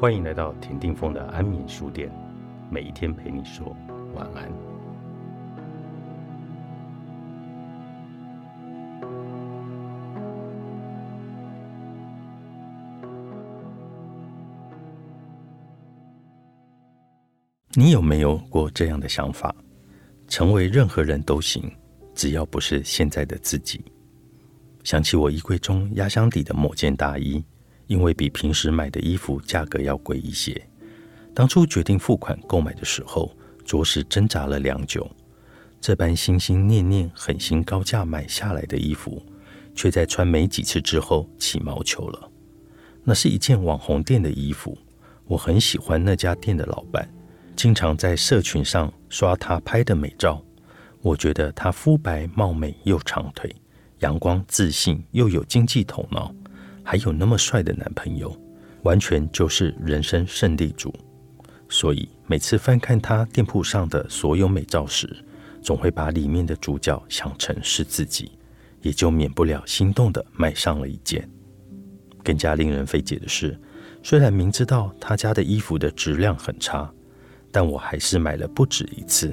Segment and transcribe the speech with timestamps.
[0.00, 2.10] 欢迎来到田定峰的安眠书店，
[2.70, 3.76] 每一天陪你说
[4.14, 4.50] 晚安。
[17.74, 19.54] 你有没有过这样的想法？
[20.28, 21.70] 成为任何人都行，
[22.14, 23.84] 只要不是现在的自己。
[24.82, 27.44] 想起我衣柜中压箱底的某件大衣。
[27.90, 30.64] 因为比平时买的衣服价格要贵一些，
[31.34, 35.10] 当初决定付款购买的时候，着实挣扎了良久。
[35.80, 39.20] 这般心心念念、狠心高价买下来的衣服，
[39.74, 42.30] 却在穿没几次之后起毛球了。
[43.02, 44.78] 那是一件网红店的衣服，
[45.24, 47.12] 我很喜欢那家店的老板，
[47.56, 50.40] 经常在社群上刷他拍的美照。
[51.02, 53.52] 我觉得他肤白貌美又长腿，
[53.98, 56.32] 阳光自信又有经济头脑。
[56.90, 58.36] 还有那么帅的男朋友，
[58.82, 60.92] 完全就是人生胜利组。
[61.68, 65.08] 所以每次翻看他店铺上的所有美照时，
[65.62, 68.32] 总会把里面的主角想成是自己，
[68.82, 71.30] 也就免不了心动的买上了一件。
[72.24, 73.56] 更加令人费解的是，
[74.02, 76.92] 虽然明知道他家的衣服的质量很差，
[77.52, 79.32] 但我还是买了不止一次，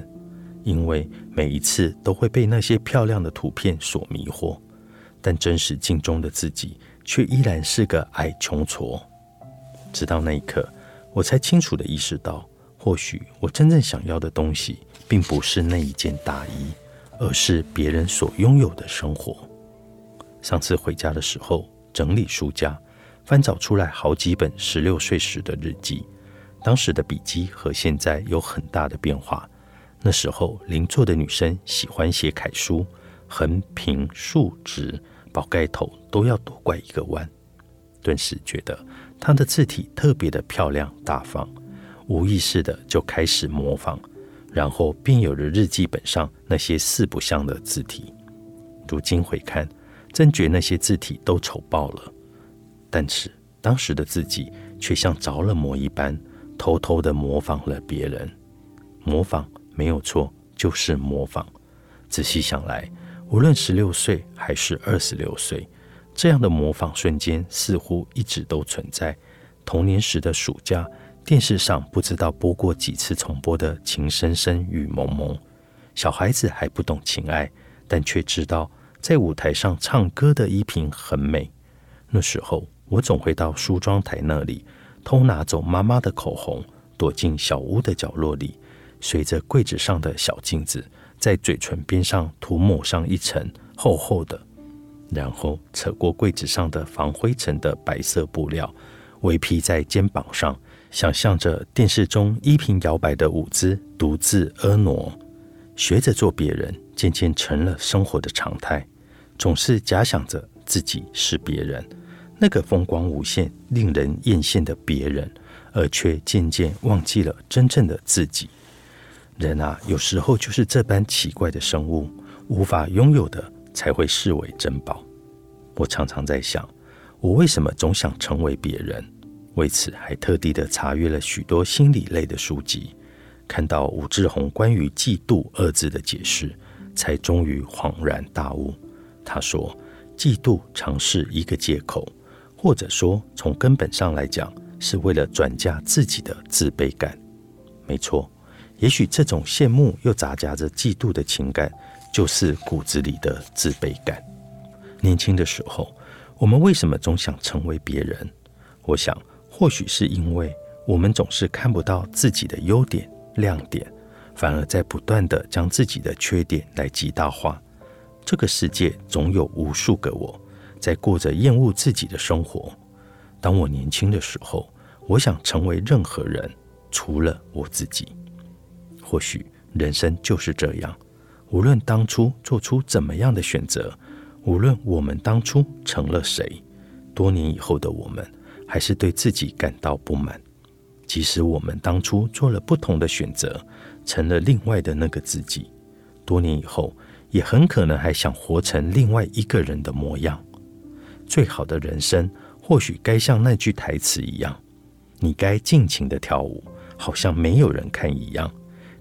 [0.64, 4.62] 因为每一次都会被那些漂亮的图片所迷惑，
[5.22, 6.78] 但真实镜中的自己。
[7.08, 9.02] 却依然是个矮穷矬。
[9.94, 10.68] 直到那一刻，
[11.14, 16.72] 我才清楚的意识到，或许我真正想要的东西，并不是那一件大衣，
[17.18, 19.48] 而是别人所拥有的生活。
[20.42, 22.78] 上次回家的时候，整理书架，
[23.26, 26.06] 翻找出来好几本十六岁时的日记。
[26.62, 29.50] 当时的笔记和现在有很大的变化。
[30.02, 32.86] 那时候，邻座的女生喜欢写楷书，
[33.28, 35.02] 横平竖直。
[35.38, 37.30] 宝盖头都要多拐一个弯，
[38.02, 38.76] 顿时觉得
[39.20, 41.48] 他的字体特别的漂亮大方，
[42.08, 44.00] 无意识的就开始模仿，
[44.52, 48.12] 然后便有了日记本上那些四不像的字体。
[48.90, 49.70] 如今回看，
[50.12, 52.12] 真觉那些字体都丑爆了，
[52.90, 53.32] 但是
[53.62, 56.20] 当时的自己却像着了魔一般，
[56.58, 58.28] 偷偷的模仿了别人。
[59.04, 61.46] 模仿没有错，就是模仿。
[62.10, 62.92] 仔细想来。
[63.30, 65.68] 无论十六岁还是二十六岁，
[66.16, 69.16] 这样的模仿瞬间似乎一直都存在。
[69.66, 70.88] 童年时的暑假，
[71.26, 75.36] 电视上不知道播过几次重播的《情深深雨蒙蒙》。
[75.94, 77.52] 小孩子还不懂情爱，
[77.86, 78.72] 但却知道
[79.02, 81.52] 在舞台上唱歌的依萍很美。
[82.10, 84.64] 那时候，我总会到梳妆台那里
[85.04, 86.64] 偷拿走妈妈的口红，
[86.98, 88.58] 躲进小屋的角落里，
[89.02, 90.90] 随着柜子上的小镜子。
[91.18, 94.40] 在嘴唇边上涂抹上一层厚厚的，
[95.10, 98.74] 然后扯过柜子上的防灰尘的白色布料，
[99.22, 100.58] 围披在肩膀上，
[100.92, 105.12] 想象着电视中依萍摇摆的舞姿，独自婀娜，
[105.76, 108.86] 学着做别人，渐渐成了生活的常态。
[109.38, 111.88] 总是假想着自己是别人，
[112.40, 115.32] 那个风光无限、令人艳羡的别人，
[115.74, 118.50] 而却渐渐忘记了真正的自己。
[119.38, 122.10] 人啊，有时候就是这般奇怪的生物，
[122.48, 125.04] 无法拥有的才会视为珍宝。
[125.76, 126.68] 我常常在想，
[127.20, 129.06] 我为什么总想成为别人？
[129.54, 132.96] 为此，还特地的查阅了许多心理类的书籍，
[133.48, 136.52] 看到武志红关于“嫉妒”二字的解释，
[136.96, 138.74] 才终于恍然大悟。
[139.24, 139.78] 他说
[140.18, 142.08] ：“嫉妒常是一个借口，
[142.56, 147.16] 或者说从根本上来讲，是为了转嫁自己的自卑感。”
[147.86, 148.32] 没错。
[148.78, 151.72] 也许这种羡慕又杂夹着嫉妒的情感，
[152.14, 154.24] 就是骨子里的自卑感。
[155.02, 155.96] 年轻的时候，
[156.38, 158.30] 我们为什么总想成为别人？
[158.84, 160.56] 我想，或许是因为
[160.88, 163.86] 我们总是看不到自己的优点、亮点，
[164.36, 167.62] 反而在不断的将自己的缺点来极大化。
[168.24, 170.40] 这个世界总有无数个我
[170.80, 172.72] 在过着厌恶自己的生活。
[173.40, 174.72] 当我年轻的时候，
[175.08, 176.50] 我想成为任何人，
[176.92, 178.08] 除了我自己。
[179.10, 180.94] 或许人生就是这样，
[181.50, 183.98] 无论当初做出怎么样的选择，
[184.44, 186.62] 无论我们当初成了谁，
[187.16, 188.30] 多年以后的我们
[188.68, 190.38] 还是对自己感到不满。
[191.06, 193.66] 即使我们当初做了不同的选择，
[194.04, 195.72] 成了另外的那个自己，
[196.26, 196.94] 多年以后
[197.30, 200.38] 也很可能还想活成另外一个人的模样。
[201.26, 202.30] 最好的人生，
[202.62, 204.54] 或许该像那句台词一样：
[205.20, 206.62] 你该尽情的跳舞，
[206.98, 208.52] 好像没有人看一样。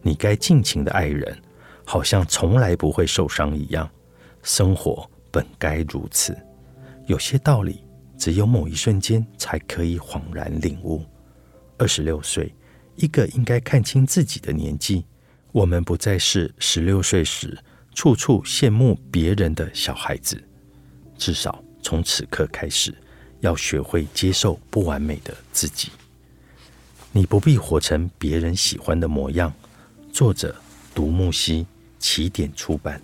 [0.07, 1.37] 你该尽情的爱人，
[1.85, 3.91] 好像从来不会受伤一样。
[4.41, 6.39] 生活本该如此，
[7.07, 7.83] 有些道理
[8.17, 11.05] 只有某一瞬间才可以恍然领悟。
[11.77, 12.55] 二十六岁，
[12.95, 15.05] 一个应该看清自己的年纪。
[15.51, 17.59] 我们不再是十六岁时
[17.93, 20.41] 处处羡慕别人的小孩子。
[21.19, 22.95] 至少从此刻开始，
[23.41, 25.91] 要学会接受不完美的自己。
[27.11, 29.53] 你不必活成别人喜欢的模样。
[30.17, 30.57] 作者：
[30.95, 31.67] 独木溪，
[31.99, 33.03] 起点出版。